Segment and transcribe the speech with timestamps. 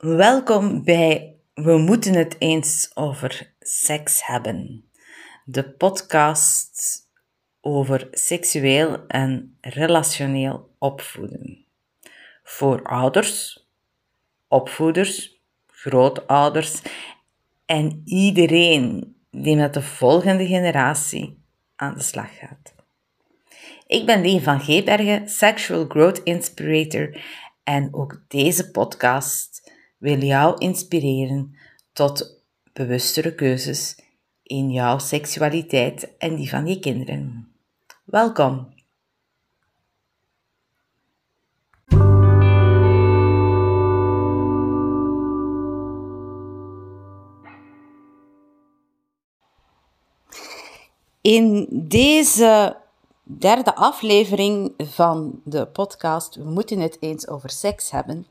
[0.00, 4.84] Welkom bij We moeten het eens over seks hebben.
[5.44, 6.98] De podcast
[7.60, 11.64] over seksueel en relationeel opvoeden.
[12.42, 13.66] Voor ouders,
[14.48, 16.82] opvoeders, grootouders
[17.66, 21.42] en iedereen die met de volgende generatie
[21.76, 22.74] aan de slag gaat.
[23.86, 27.24] Ik ben Leen van Geebergen, Sexual Growth Inspirator
[27.64, 29.69] en ook deze podcast
[30.00, 31.54] wil jou inspireren
[31.92, 33.96] tot bewustere keuzes
[34.42, 37.52] in jouw seksualiteit en die van je kinderen.
[38.04, 38.68] Welkom.
[51.20, 52.76] In deze
[53.22, 58.26] derde aflevering van de podcast We moeten het eens over seks hebben,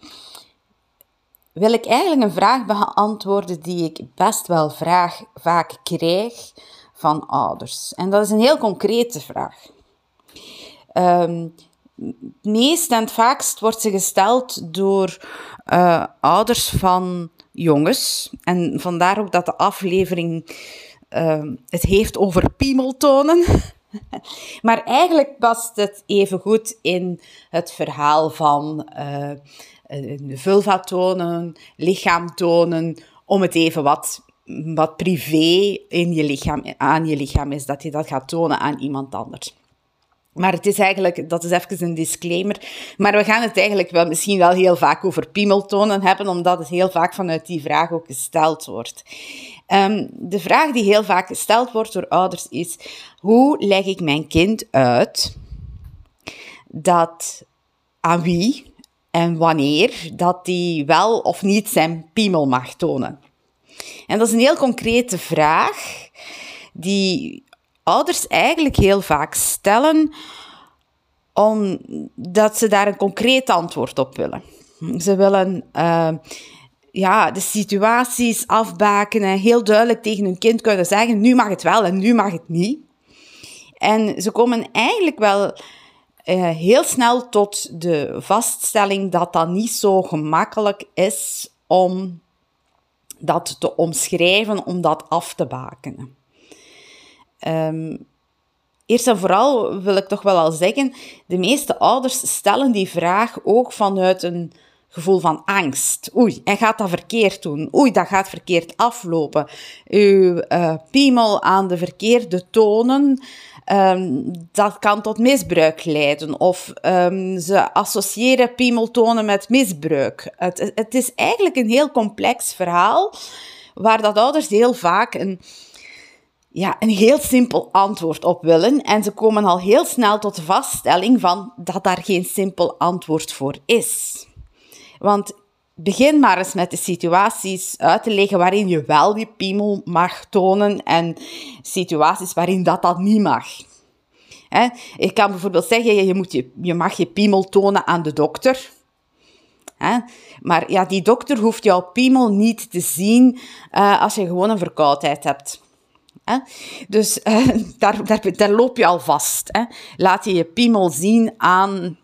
[1.53, 6.51] wil ik eigenlijk een vraag beantwoorden die ik best wel vraag, vaak krijg
[6.93, 7.93] van ouders.
[7.93, 9.67] En dat is een heel concrete vraag.
[10.93, 11.55] Um,
[12.41, 15.17] meest en het vaakst wordt ze gesteld door
[15.73, 18.29] uh, ouders van jongens.
[18.43, 20.57] En vandaar ook dat de aflevering
[21.09, 23.45] uh, het heeft over piemeltonen.
[24.61, 29.31] maar eigenlijk past het even goed in het verhaal van uh,
[30.33, 34.25] vulva tonen, lichaam tonen, om het even wat,
[34.75, 38.79] wat privé in je lichaam, aan je lichaam is, dat je dat gaat tonen aan
[38.79, 39.57] iemand anders.
[40.33, 42.61] Maar het is eigenlijk, dat is even een disclaimer,
[42.97, 46.67] maar we gaan het eigenlijk wel misschien wel heel vaak over piemeltonen hebben, omdat het
[46.67, 49.03] heel vaak vanuit die vraag ook gesteld wordt.
[49.67, 52.77] Um, de vraag die heel vaak gesteld wordt door ouders is,
[53.17, 55.37] hoe leg ik mijn kind uit
[56.67, 57.43] dat
[57.99, 58.73] aan wie
[59.11, 63.19] en wanneer dat die wel of niet zijn piemel mag tonen?
[64.07, 66.07] En dat is een heel concrete vraag
[66.73, 67.43] die
[67.83, 70.13] ouders eigenlijk heel vaak stellen
[71.33, 74.43] omdat ze daar een concreet antwoord op willen.
[74.97, 76.09] Ze willen uh,
[76.91, 81.85] ja, de situaties afbakenen, heel duidelijk tegen hun kind kunnen zeggen, nu mag het wel
[81.85, 82.79] en nu mag het niet.
[83.77, 85.53] En ze komen eigenlijk wel
[86.29, 92.21] uh, heel snel tot de vaststelling dat dat niet zo gemakkelijk is om
[93.17, 96.15] dat te omschrijven, om dat af te bakenen.
[97.47, 98.05] Um,
[98.85, 100.93] eerst en vooral wil ik toch wel al zeggen,
[101.25, 104.51] de meeste ouders stellen die vraag ook vanuit een
[104.89, 106.11] gevoel van angst.
[106.17, 107.69] Oei, hij gaat dat verkeerd doen.
[107.75, 109.47] Oei, dat gaat verkeerd aflopen.
[109.87, 113.21] Uw uh, piemel aan de verkeerde tonen,
[113.71, 116.39] um, dat kan tot misbruik leiden.
[116.39, 120.33] Of um, ze associëren piemeltonen met misbruik.
[120.35, 123.13] Het, het is eigenlijk een heel complex verhaal,
[123.73, 125.39] waar dat ouders heel vaak een
[126.51, 128.81] ja, een heel simpel antwoord op willen.
[128.81, 133.33] En ze komen al heel snel tot de vaststelling van dat daar geen simpel antwoord
[133.33, 134.27] voor is.
[134.99, 135.33] Want
[135.75, 140.25] begin maar eens met de situaties uit te leggen waarin je wel je piemel mag
[140.25, 141.15] tonen en
[141.61, 143.47] situaties waarin dat, dat niet mag.
[144.97, 148.69] ik kan bijvoorbeeld zeggen, je, moet je, je mag je piemel tonen aan de dokter.
[150.41, 153.39] Maar ja, die dokter hoeft jouw piemel niet te zien
[153.71, 155.61] uh, als je gewoon een verkoudheid hebt.
[156.87, 159.51] Dus uh, daar, daar, daar, loop je al vast.
[159.95, 161.98] Laat je je piemel zien aan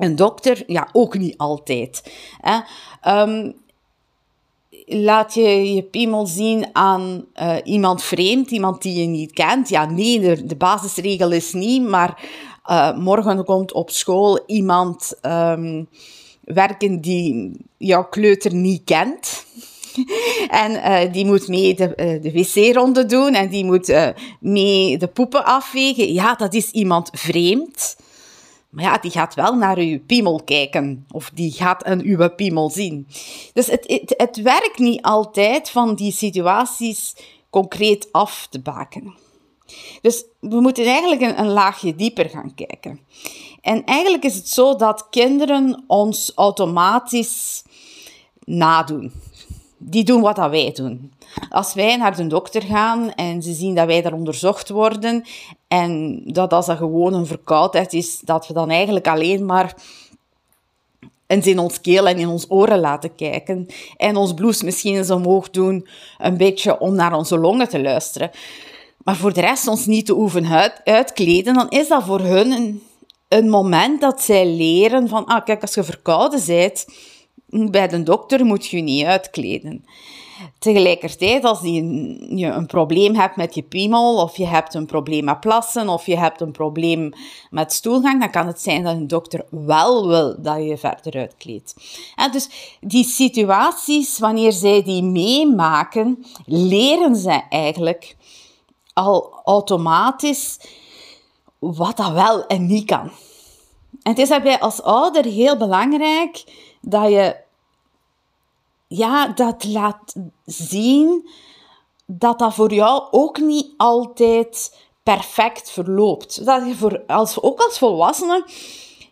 [0.00, 0.62] een dokter?
[0.66, 2.12] Ja, ook niet altijd.
[2.40, 2.60] Hè?
[3.22, 3.54] Um,
[4.86, 9.68] laat je je piemel zien aan uh, iemand vreemd, iemand die je niet kent?
[9.68, 12.28] Ja, nee, de, basisregel is niet, maar
[12.70, 15.88] uh, morgen komt op school iemand um,
[16.44, 19.44] werken die jouw kleuter niet kent.
[20.48, 25.44] En uh, die moet mee de, de wc-ronde doen en die moet mee de poepen
[25.44, 26.12] afvegen.
[26.12, 27.96] Ja, dat is iemand vreemd.
[28.70, 31.06] Maar ja, die gaat wel naar uw piemel kijken.
[31.10, 33.06] Of die gaat een uw piemel zien.
[33.52, 37.14] Dus het, het, werkt niet altijd van die situaties
[37.50, 39.14] concreet af te baken.
[40.02, 43.00] Dus we moeten eigenlijk een, een laagje dieper gaan kijken.
[43.60, 47.62] En eigenlijk is het zo dat kinderen ons automatisch
[48.44, 49.12] nadoen
[49.82, 51.12] die doen wat dat wij doen.
[51.50, 55.24] Als wij naar de dokter gaan en ze zien dat wij daar onderzocht worden
[55.68, 59.74] en dat als dat gewoon een verkoudheid is, dat we dan eigenlijk alleen maar
[61.26, 63.66] eens in ons keel en in ons oren laten kijken
[63.96, 65.88] en ons bloes misschien eens omhoog doen,
[66.18, 68.30] een beetje om naar onze longen te luisteren.
[69.04, 72.82] Maar voor de rest ons niet te uit, uitkleden, dan is dat voor hun een,
[73.28, 76.86] een moment dat zij leren van, ah kijk, als je verkouden bent,
[77.50, 79.84] Bij de dokter moet je je niet uitkleden.
[80.58, 85.40] Tegelijkertijd, als je een probleem hebt met je piemel, of je hebt een probleem met
[85.40, 87.12] plassen, of je hebt een probleem
[87.50, 91.20] met stoelgang, dan kan het zijn dat een dokter wel wil dat je je verder
[91.20, 91.74] uitkleedt.
[92.16, 98.16] En dus die situaties, wanneer zij die meemaken, leren ze eigenlijk
[98.92, 100.58] al automatisch
[101.58, 103.10] wat dat wel en niet kan.
[104.02, 106.44] En het is daarbij als ouder heel belangrijk
[106.80, 107.36] dat je
[108.86, 111.28] ja, dat laat zien
[112.06, 116.44] dat dat voor jou ook niet altijd perfect verloopt.
[116.44, 118.44] Dat je voor, als, ook als volwassene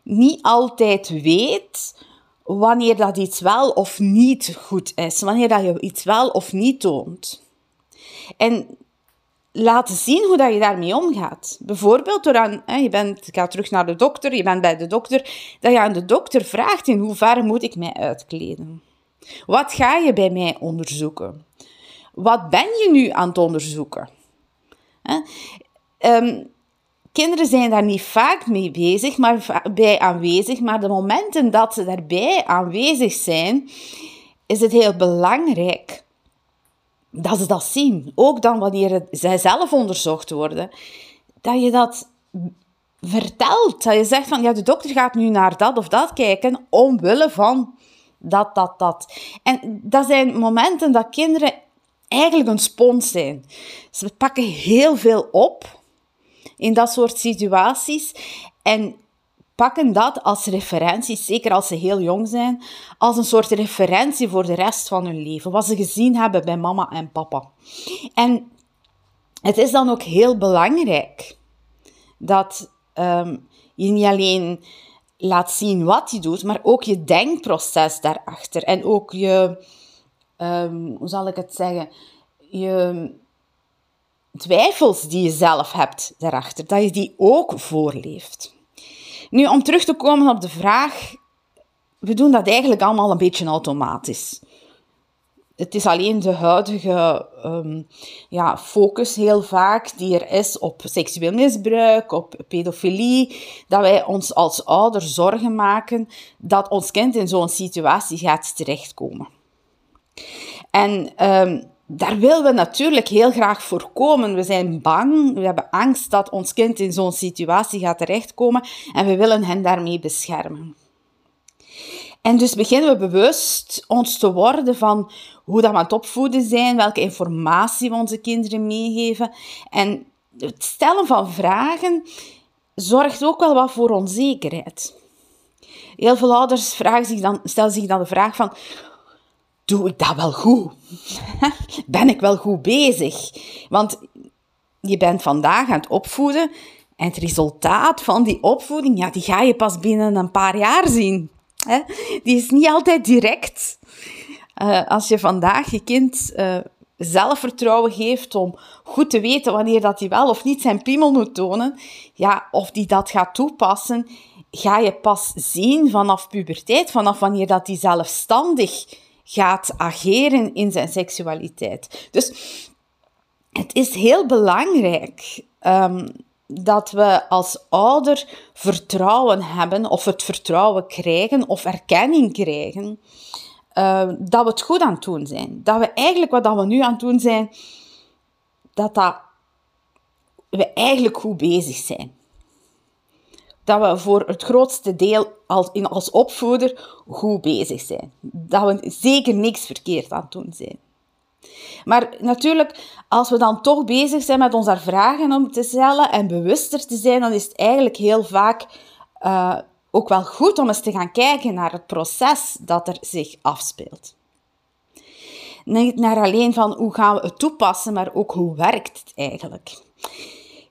[0.03, 2.05] niet altijd weet
[2.43, 5.20] wanneer dat iets wel of niet goed is.
[5.20, 7.43] Wanneer dat je iets wel of niet toont.
[8.37, 8.76] En
[9.58, 11.56] laten zien hoe dat je daarmee omgaat.
[11.60, 14.76] Bijvoorbeeld door aan, hè, je, bent, je gaat terug naar de dokter, je bent bij
[14.76, 18.82] de dokter, dat je aan de dokter vraagt in hoeverre moet ik mij uitkleden.
[19.46, 21.44] Wat ga je bij mij onderzoeken?
[22.14, 24.08] Wat ben je nu aan het onderzoeken?
[25.99, 26.44] Ehm,
[27.12, 30.60] kinderen zijn daar niet vaak mee bezig, maar bij aanwezig.
[30.60, 33.70] Maar de momenten dat ze daarbij aanwezig zijn,
[34.46, 36.02] is het heel belangrijk
[37.10, 38.12] dat ze dat zien.
[38.14, 40.70] Ook dan wanneer zij zelf onderzocht worden,
[41.40, 42.08] dat je dat
[43.00, 43.82] vertelt.
[43.82, 47.31] Dat je zegt van, ja, de dokter gaat nu naar dat of dat kijken, omwille
[47.31, 47.75] van
[48.19, 49.12] dat, dat, dat.
[49.43, 51.52] En dat zijn momenten dat kinderen
[52.08, 53.44] eigenlijk een spons zijn.
[53.90, 55.81] Ze pakken heel veel op
[56.56, 58.12] in dat soort situaties
[58.62, 58.96] en
[59.58, 62.62] pakken dat als referentie, zeker als ze heel jong zijn,
[62.99, 65.50] als een soort referentie voor de rest van hun leven.
[65.50, 67.50] Wat ze gezien hebben bij mama en papa.
[68.14, 68.52] En
[69.43, 71.37] het is dan ook heel belangrijk
[72.19, 74.64] dat um, je niet alleen
[75.16, 78.62] laat zien wat je doet, maar ook je denkproces daarachter.
[78.62, 79.64] En ook je,
[80.37, 81.88] um, hoe zal ik het zeggen,
[82.38, 83.10] je
[84.37, 88.56] twijfels die je zelf hebt daarachter, dat je die ook voorleeft.
[89.30, 91.12] Nu, om terug te komen op de vraag,
[91.98, 94.40] we doen dat eigenlijk allemaal een beetje automatisch.
[95.56, 97.86] Het is alleen de huidige um,
[98.28, 104.34] ja, focus heel vaak die er is op seksueel misbruik, op pedofilie, dat wij ons
[104.34, 106.08] als ouder zorgen maken
[106.38, 109.28] dat ons kind in zo'n situatie gaat terechtkomen.
[110.70, 114.35] En um, daar willen we natuurlijk heel graag voorkomen.
[114.35, 119.06] We zijn bang, we hebben angst dat ons kind in zo'n situatie gaat terechtkomen en
[119.06, 120.76] we willen hen daarmee beschermen.
[122.23, 125.11] En dus beginnen we bewust ons te worden van
[125.44, 129.32] hoe dat we het opvoeden zijn, welke informatie we onze kinderen meegeven.
[129.70, 130.06] En
[130.38, 132.02] het stellen van vragen
[132.75, 134.94] zorgt ook wel wat voor onzekerheid.
[135.96, 138.52] Heel veel ouders vragen zich dan, stellen zich dan de vraag van,
[139.69, 140.73] doe ik dat wel goed?
[141.87, 143.31] ben ik wel goed bezig?
[143.69, 143.99] Want
[144.81, 146.50] je bent vandaag aan het opvoeden
[146.97, 150.88] en het resultaat van die opvoeding, ja, die ga je pas binnen een paar jaar
[150.88, 151.31] zien.
[152.23, 153.79] Die is niet altijd direct.
[154.62, 156.56] Uh, als je vandaag je kind uh,
[156.97, 161.35] zelfvertrouwen geeft om goed te weten wanneer dat hij wel of niet zijn piemel moet
[161.35, 161.79] tonen,
[162.15, 164.06] ja, of die dat gaat toepassen,
[164.50, 168.87] ga je pas zien vanaf puberteit, vanaf wanneer dat hij zelfstandig
[169.30, 172.08] gaat ageren in zijn seksualiteit.
[172.10, 172.32] Dus
[173.53, 176.08] het is heel belangrijk um,
[176.46, 183.00] dat we als ouder vertrouwen hebben, of het vertrouwen krijgen, of erkenning krijgen,
[183.74, 185.60] uh, dat we het goed aan het doen zijn.
[185.64, 187.50] Dat we eigenlijk wat we nu aan het doen zijn,
[188.74, 189.17] dat, dat
[190.48, 192.18] we eigenlijk goed bezig zijn.
[193.69, 198.13] Dat we voor het grootste deel als, in, als opvoeder goed bezig zijn.
[198.20, 200.79] Dat we zeker niks verkeerd aan het doen zijn.
[201.84, 206.10] Maar natuurlijk, als we dan toch bezig zijn met ons daar vragen om te stellen
[206.10, 208.67] en bewuster te zijn, dan is het eigenlijk heel vaak
[209.22, 209.58] uh,
[209.91, 214.15] ook wel goed om eens te gaan kijken naar het proces dat er zich afspeelt.
[215.65, 219.82] Niet naar alleen van hoe gaan we het toepassen, maar ook hoe werkt het eigenlijk.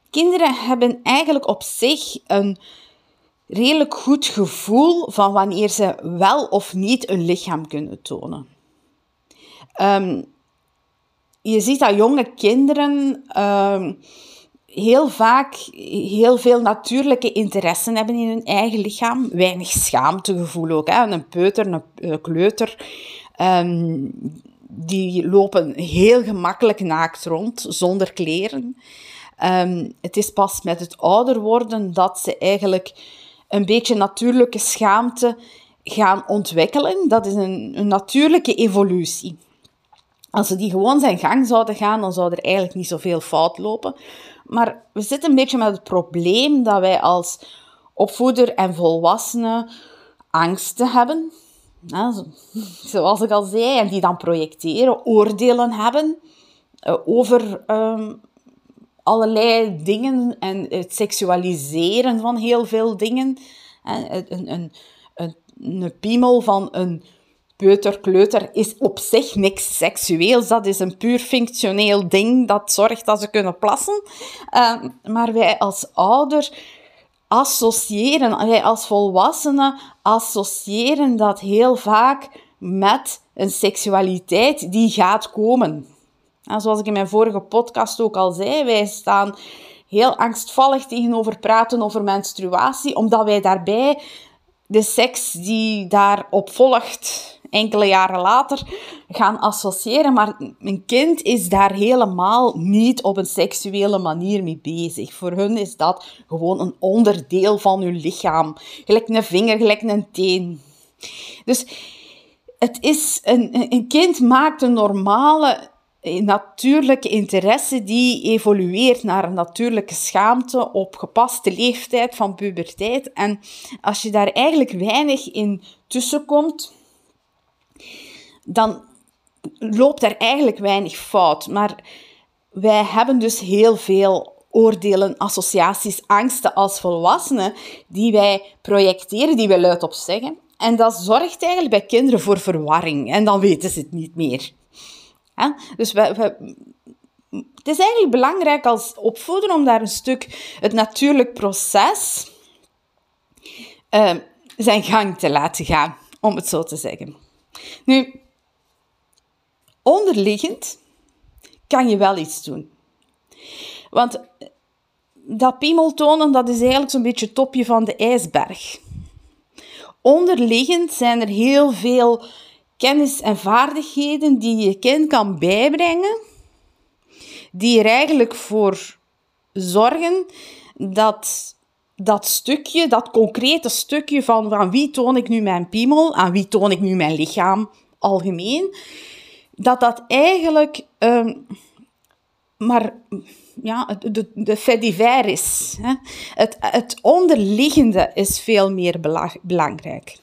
[0.09, 2.57] Kinderen hebben eigenlijk op zich een
[3.47, 8.47] redelijk goed gevoel van wanneer ze wel of niet een lichaam kunnen tonen.
[9.81, 10.25] Um,
[11.41, 13.99] je ziet dat jonge kinderen um,
[14.65, 15.55] heel vaak
[16.09, 19.29] heel veel natuurlijke interessen hebben in hun eigen lichaam.
[19.31, 20.89] Weinig schaamtegevoel ook.
[20.89, 21.03] Hè.
[21.03, 22.85] Een peuter, een kleuter,
[23.41, 24.11] um,
[24.69, 28.77] die lopen heel gemakkelijk naakt rond, zonder kleren.
[30.01, 32.93] Het is pas met het ouder worden dat ze eigenlijk
[33.47, 35.37] een beetje natuurlijke schaamte
[35.83, 37.07] gaan ontwikkelen.
[37.07, 39.37] Dat is een, een natuurlijke evolutie.
[40.29, 43.57] Als ze die gewoon zijn gang zouden gaan, dan zou er eigenlijk niet zoveel fout
[43.57, 43.95] lopen.
[44.45, 47.39] Maar we zitten een beetje met het probleem dat wij als
[47.93, 49.69] opvoeder en volwassenen
[50.29, 51.31] angsten hebben.
[52.91, 56.17] zoals ik al zei, en die dan projecteren, oordelen hebben
[56.79, 58.13] eh, over ehm,
[59.07, 63.37] allerlei dingen en het seksualiseren van heel veel dingen.
[63.83, 64.71] Een, een, een,
[65.15, 65.35] een,
[65.81, 67.03] een piemel van een
[68.01, 70.47] peuter, is op zich niks seksueels.
[70.47, 74.03] Dat is een puur functioneel ding dat zorgt dat ze kunnen plassen.
[74.49, 76.49] Ehm, maar wij als ouder
[77.27, 85.96] associëren, wij als volwassenen associëren dat heel vaak met een seksualiteit die gaat komen.
[86.47, 89.35] En zoals ik in mijn vorige podcast ook al zei, wij staan
[89.87, 94.01] heel angstvallig tegenover praten over menstruatie, omdat wij daarbij
[94.65, 98.61] de seks die daarop volgt enkele jaren later
[99.09, 100.13] gaan associëren.
[100.13, 105.13] Maar een kind is daar helemaal niet op een seksuele manier mee bezig.
[105.13, 108.55] Voor hun is dat gewoon een onderdeel van hun lichaam.
[108.85, 110.61] Gelijk een vinger, gelijk een teen.
[111.45, 111.65] Dus
[112.59, 115.69] het is een, een kind maakt een normale
[116.09, 123.13] natuurlijke interesse die evolueert naar een natuurlijke schaamte op gepaste leeftijd van puberteit.
[123.13, 123.39] En
[123.81, 126.73] als je daar eigenlijk weinig in tussenkomt,
[128.43, 128.83] dan
[129.59, 131.47] loopt er eigenlijk weinig fout.
[131.47, 131.83] Maar
[132.51, 137.53] wij hebben dus heel veel oordelen, associaties, angsten als volwassenen
[137.87, 140.37] die wij projecteren, die we luidop zeggen.
[140.57, 143.13] En dat zorgt eigenlijk bij kinderen voor verwarring.
[143.13, 144.51] En dan weten ze het niet meer.
[145.77, 152.31] Dus het is eigenlijk belangrijk als opvoeder om daar een stuk het natuurlijk proces
[153.91, 154.15] uh,
[154.57, 157.15] zijn gang te laten gaan, om het zo te zeggen.
[157.85, 158.21] Nu,
[159.81, 160.79] onderliggend
[161.67, 162.71] kan je wel iets doen.
[163.89, 164.19] Want
[165.13, 168.79] dat piemeltonen, dat is eigenlijk zo'n beetje het topje van de ijsberg.
[170.01, 172.25] Onderliggend zijn er heel veel
[172.77, 176.19] kennis en vaardigheden die je kind kan bijbrengen,
[177.51, 178.97] die er eigenlijk voor
[179.53, 180.25] zorgen
[180.73, 181.55] dat
[181.95, 186.47] dat stukje, dat concrete stukje van aan wie toon ik nu mijn piemel, aan wie
[186.47, 188.75] toon ik nu mijn lichaam algemeen,
[189.51, 191.33] dat dat eigenlijk ehm,
[192.57, 192.93] maar
[193.63, 195.77] ja, de, de is.
[195.81, 195.93] Hè.
[196.33, 198.99] Het, het onderliggende is veel meer
[199.41, 200.17] belangrijk.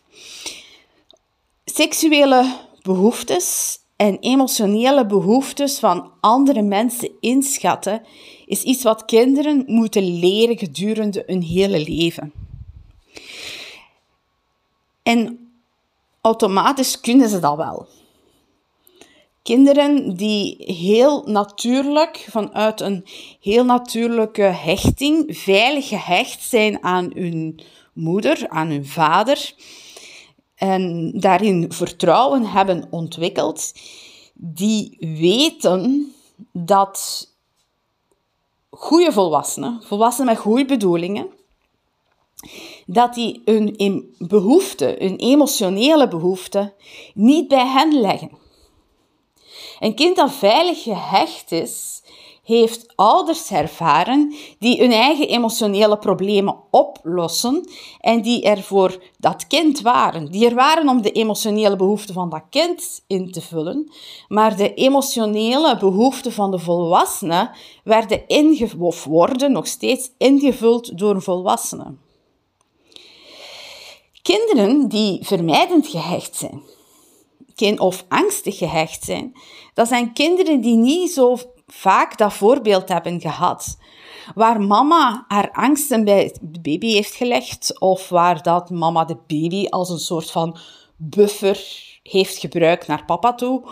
[1.64, 8.02] Seksuele behoeftes en emotionele behoeftes van andere mensen inschatten
[8.47, 12.33] is iets wat kinderen moeten leren gedurende hun hele leven.
[15.02, 15.49] En
[16.21, 17.87] automatisch kunnen ze dat wel.
[19.42, 23.04] Kinderen die heel natuurlijk, vanuit een
[23.40, 27.61] heel natuurlijke hechting, veilig gehecht zijn aan hun
[27.92, 29.54] moeder, aan hun vader,
[30.54, 33.73] en daarin vertrouwen hebben ontwikkeld,
[34.34, 36.12] die weten
[36.52, 37.28] dat
[38.70, 41.28] goede volwassenen, volwassenen met goede bedoelingen,
[42.87, 46.75] dat die hun behoefte, hun emotionele behoefte,
[47.14, 48.30] niet bij hen leggen.
[49.78, 52.02] Een kind dat veilig gehecht is,
[52.44, 57.68] heeft ouders ervaren die hun eigen emotionele problemen oplossen
[58.00, 60.30] en die er voor dat kind waren.
[60.30, 63.92] Die er waren om de emotionele behoeften van dat kind in te vullen,
[64.28, 67.50] maar de emotionele behoeften van de volwassenen
[67.84, 68.22] werden
[68.78, 71.94] of worden nog steeds ingevuld door een volwassene.
[74.22, 76.36] Kinderen die vermijdend gehecht
[77.54, 79.32] zijn, of angstig gehecht zijn,
[79.74, 81.36] dat zijn kinderen die niet zo
[81.66, 83.78] vaak dat voorbeeld hebben gehad.
[84.35, 89.66] Waar mama haar angsten bij de baby heeft gelegd, of waar dat mama de baby
[89.68, 90.59] als een soort van
[90.97, 91.64] buffer
[92.02, 93.62] heeft gebruikt naar papa toe,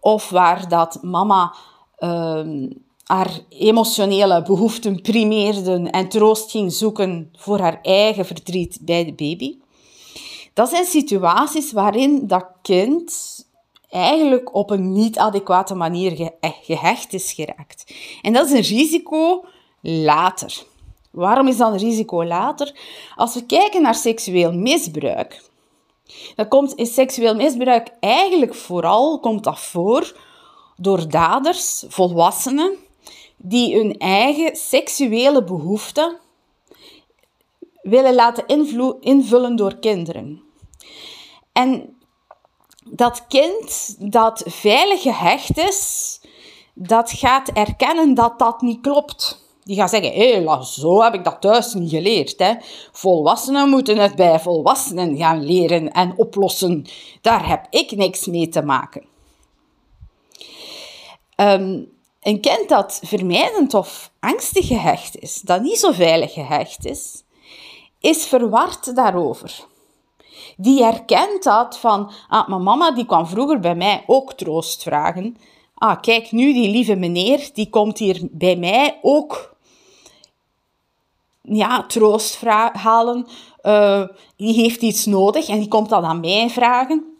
[0.00, 1.54] of waar dat mama
[1.98, 2.68] uh,
[3.04, 9.58] haar emotionele behoeften primeerde en troost ging zoeken voor haar eigen verdriet bij de baby.
[10.54, 13.38] Dat zijn situaties waarin dat kind
[13.90, 17.94] eigenlijk op een niet adequate manier eh, gehecht is geraakt.
[18.22, 19.44] En dat is een risico
[19.80, 20.62] later.
[21.10, 22.78] Waarom is dat een risico later?
[23.16, 25.42] Als we kijken naar seksueel misbruik,
[26.34, 30.16] dan komt in seksueel misbruik eigenlijk vooral komt dat voor
[30.76, 32.76] door daders, volwassenen,
[33.36, 36.16] die hun eigen seksuele behoeften
[37.82, 38.46] willen laten
[39.00, 40.42] invullen door kinderen.
[41.52, 41.97] En
[42.90, 46.20] dat kind dat veilig gehecht is,
[46.74, 49.46] dat gaat erkennen dat dat niet klopt.
[49.64, 52.38] Die gaat zeggen, hé, zo heb ik dat thuis niet geleerd.
[52.38, 52.54] Hè.
[52.92, 56.86] Volwassenen moeten het bij volwassenen gaan leren en oplossen.
[57.20, 59.04] Daar heb ik niks mee te maken.
[61.36, 67.22] Um, een kind dat vermijdend of angstig gehecht is, dat niet zo veilig gehecht is,
[68.00, 69.66] is verward daarover.
[70.56, 75.36] Die herkent dat van, ah, mijn mama die kwam vroeger bij mij ook troost vragen.
[75.74, 79.56] Ah, kijk, nu die lieve meneer, die komt hier bij mij ook
[81.42, 82.40] ja, troost
[82.72, 83.26] halen.
[83.62, 84.02] Uh,
[84.36, 87.18] die heeft iets nodig en die komt dat aan mij vragen.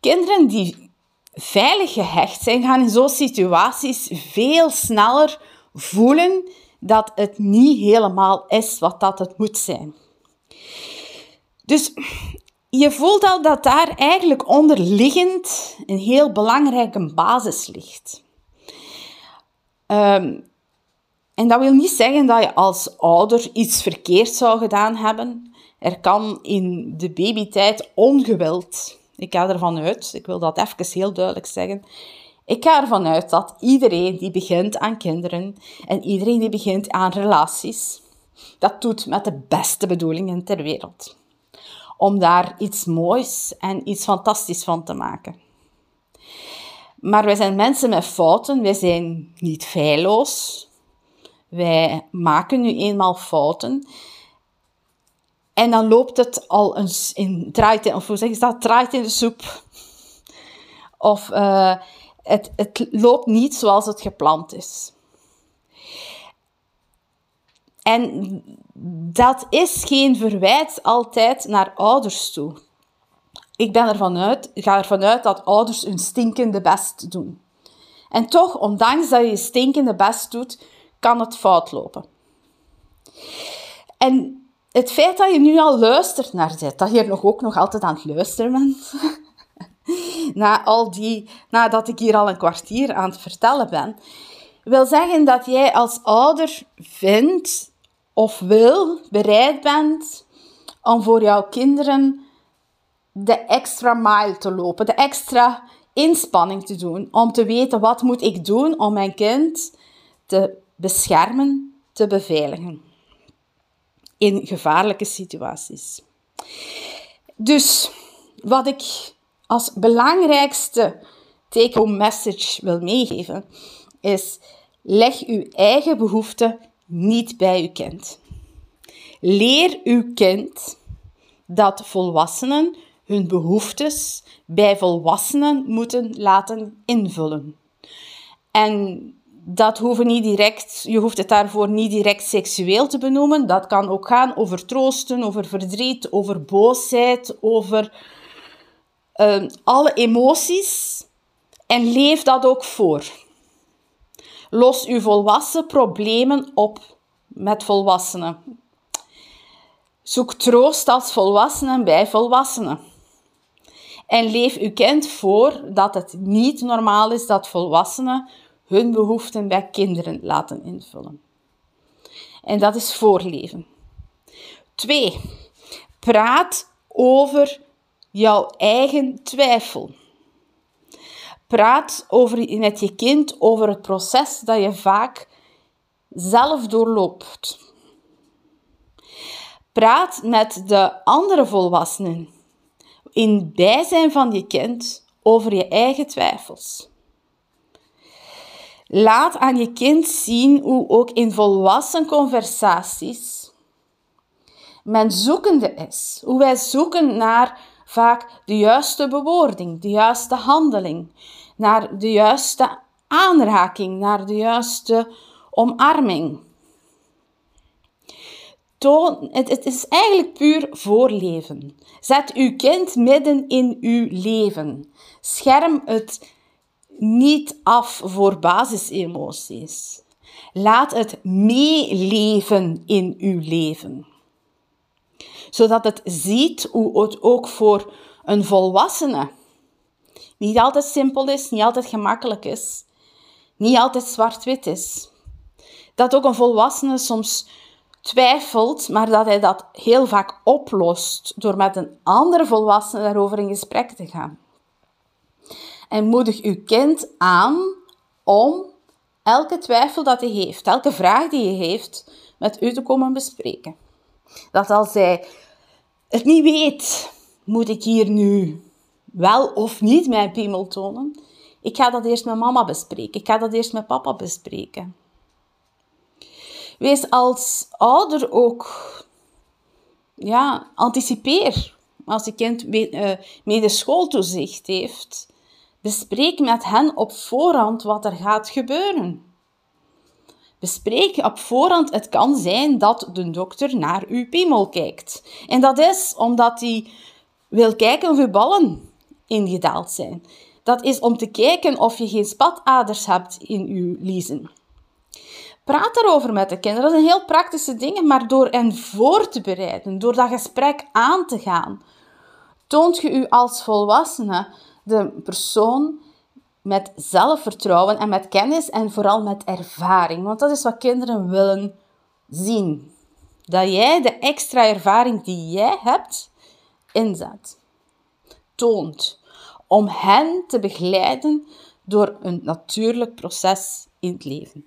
[0.00, 0.90] Kinderen die
[1.32, 5.40] veilig gehecht zijn, gaan in zo'n situaties veel sneller
[5.74, 6.48] voelen
[6.80, 9.94] dat het niet helemaal is wat dat het moet zijn.
[11.70, 11.92] Dus
[12.68, 18.22] je voelt al dat daar eigenlijk onderliggend een heel belangrijke basis ligt.
[19.86, 20.48] Um,
[21.34, 25.54] en dat wil niet zeggen dat je als ouder iets verkeerd zou gedaan hebben.
[25.78, 28.98] Er kan in de babytijd ongewild.
[29.16, 31.82] Ik ga ervan uit, ik wil dat even heel duidelijk zeggen.
[32.44, 37.10] Ik ga ervan uit dat iedereen die begint aan kinderen en iedereen die begint aan
[37.10, 38.02] relaties,
[38.58, 41.18] dat doet met de beste bedoelingen ter wereld.
[42.00, 45.40] Om daar iets moois en iets fantastisch van te maken.
[46.94, 50.68] Maar wij zijn mensen met fouten, wij zijn niet feilloos,
[51.48, 53.86] wij maken nu eenmaal fouten.
[55.54, 58.94] En dan loopt het al eens in, draait in, of hoe zeg je dat, draait
[58.94, 59.62] in de soep.
[60.98, 61.74] Of uh,
[62.22, 64.92] het, het loopt niet zoals het gepland is.
[67.82, 68.42] En
[69.12, 72.52] dat is geen verwijt altijd naar ouders toe.
[73.56, 77.40] Ik ben ervan uit, ga ervan uit dat ouders hun stinkende best doen.
[78.08, 80.62] En toch, ondanks dat je stinkende best doet,
[81.00, 82.04] kan het fout lopen.
[83.98, 87.40] En het feit dat je nu al luistert naar dit, dat je er nog ook
[87.40, 88.92] nog altijd aan het luisteren bent,
[90.34, 93.96] na al die, nadat ik hier al een kwartier aan het vertellen ben,
[94.64, 97.69] wil zeggen dat jij als ouder vindt
[98.12, 100.26] of wil, bereid bent
[100.82, 102.24] om voor jouw kinderen
[103.12, 108.22] de extra mile te lopen, de extra inspanning te doen, om te weten wat moet
[108.22, 109.76] ik doen om mijn kind
[110.26, 112.82] te beschermen, te beveiligen
[114.18, 116.02] in gevaarlijke situaties.
[117.36, 117.90] Dus
[118.42, 119.12] wat ik
[119.46, 120.98] als belangrijkste
[121.48, 123.44] take-home message wil meegeven,
[124.00, 124.38] is
[124.82, 126.58] leg uw eigen behoeften
[126.90, 128.20] niet bij uw kind.
[129.20, 130.78] Leer uw kind
[131.46, 137.56] dat volwassenen hun behoeftes bij volwassenen moeten laten invullen.
[138.50, 143.46] En dat hoeven niet direct, je hoeft het daarvoor niet direct seksueel te benoemen.
[143.46, 147.92] Dat kan ook gaan over troosten, over verdriet, over boosheid, over
[149.16, 151.04] uh, alle emoties.
[151.66, 153.04] En leef dat ook voor.
[154.50, 156.78] Los uw volwassen problemen op
[157.26, 158.60] met volwassenen.
[160.02, 162.80] Zoek troost als volwassenen bij volwassenen.
[164.06, 168.28] En leef uw kind voor dat het niet normaal is dat volwassenen
[168.66, 171.20] hun behoeften bij kinderen laten invullen.
[172.42, 173.66] En dat is voorleven.
[174.74, 175.20] Twee,
[175.98, 177.60] praat over
[178.10, 179.90] jouw eigen twijfel.
[181.50, 185.28] Praat over, met je kind over het proces dat je vaak
[186.08, 187.58] zelf doorloopt.
[189.72, 192.28] Praat met de andere volwassenen
[193.12, 196.88] in bijzijn van je kind over je eigen twijfels.
[198.86, 203.52] Laat aan je kind zien hoe ook in volwassen conversaties
[204.84, 206.22] men zoekende is.
[206.24, 211.12] Hoe wij zoeken naar vaak de juiste bewoording, de juiste handeling,
[211.60, 215.12] naar de juiste aanraking, naar de juiste
[215.50, 216.38] omarming.
[218.78, 221.78] Toon, het, het is eigenlijk puur voorleven.
[222.00, 224.92] Zet uw kind midden in uw leven.
[225.20, 226.32] Scherm het
[226.98, 230.02] niet af voor basisemoties.
[230.52, 234.06] Laat het meeleven in uw leven.
[235.50, 237.92] Zodat het ziet hoe het ook voor
[238.24, 239.30] een volwassene
[240.40, 242.84] niet altijd simpel is, niet altijd gemakkelijk is,
[243.56, 245.10] niet altijd zwart-wit is.
[245.94, 247.46] Dat ook een volwassene soms
[248.00, 253.48] twijfelt, maar dat hij dat heel vaak oplost door met een andere volwassene daarover in
[253.48, 254.38] gesprek te gaan.
[255.88, 257.74] En moedig uw kind aan
[258.24, 258.66] om
[259.22, 263.76] elke twijfel dat hij heeft, elke vraag die hij heeft, met u te komen bespreken.
[264.52, 265.24] Dat als hij
[266.08, 267.12] het niet weet,
[267.44, 268.64] moet ik hier nu
[269.12, 271.20] wel of niet mijn piemel tonen?
[271.62, 273.20] Ik ga dat eerst met mama bespreken.
[273.20, 274.96] Ik ga dat eerst met papa bespreken.
[276.78, 278.66] Wees als ouder ook,
[280.14, 281.78] ja, anticipeer.
[282.04, 283.10] Als je kind uh,
[283.44, 285.28] mede schooltoezicht heeft,
[285.80, 289.24] bespreek met hen op voorhand wat er gaat gebeuren.
[290.58, 295.22] Bespreek op voorhand, het kan zijn dat de dokter naar uw piemel kijkt.
[295.46, 296.90] En dat is omdat hij
[297.48, 298.89] wil kijken of uw ballen
[299.30, 300.24] ingedaald zijn.
[300.62, 304.50] Dat is om te kijken of je geen spataders hebt in uw liezen.
[305.64, 306.90] Praat daarover met de kinderen.
[306.90, 311.26] Dat zijn heel praktische dingen, maar door hen voor te bereiden, door dat gesprek aan
[311.26, 311.82] te gaan,
[312.66, 314.46] toont je u als volwassene
[314.82, 315.98] de persoon
[316.62, 320.24] met zelfvertrouwen en met kennis en vooral met ervaring.
[320.24, 321.78] Want dat is wat kinderen willen
[322.28, 322.94] zien.
[323.44, 326.30] Dat jij de extra ervaring die jij hebt
[326.92, 327.58] inzet,
[328.54, 329.19] toont,
[329.70, 331.46] om hen te begeleiden
[331.84, 334.64] door een natuurlijk proces in het leven.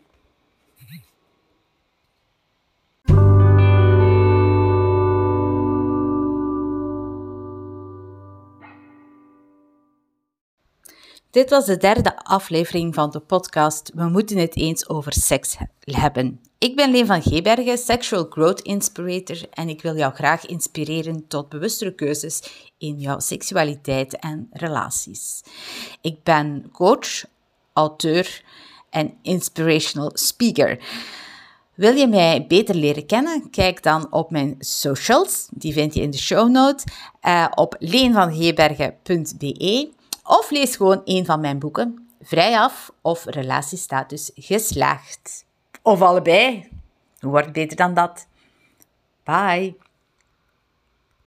[11.30, 16.42] Dit was de derde aflevering van de podcast We moeten het eens over seks hebben.
[16.64, 21.50] Ik ben Leen van Gebergen, Sexual Growth Inspirator en ik wil jou graag inspireren tot
[21.50, 22.42] bewustere keuzes
[22.78, 25.44] in jouw seksualiteit en relaties.
[26.02, 27.26] Ik ben coach,
[27.74, 28.44] auteur
[28.90, 30.84] en inspirational speaker.
[31.74, 33.50] Wil je mij beter leren kennen?
[33.50, 36.84] Kijk dan op mijn socials, die vind je in de show notes,
[37.24, 39.92] uh, op leenvangebergen.be.
[40.24, 45.52] Of lees gewoon een van mijn boeken, Vrijaf of Relatiestatus Geslaagd.
[45.84, 46.70] Of allebei.
[47.20, 48.28] Hoe wordt beter dan dat?
[49.24, 49.76] Bye.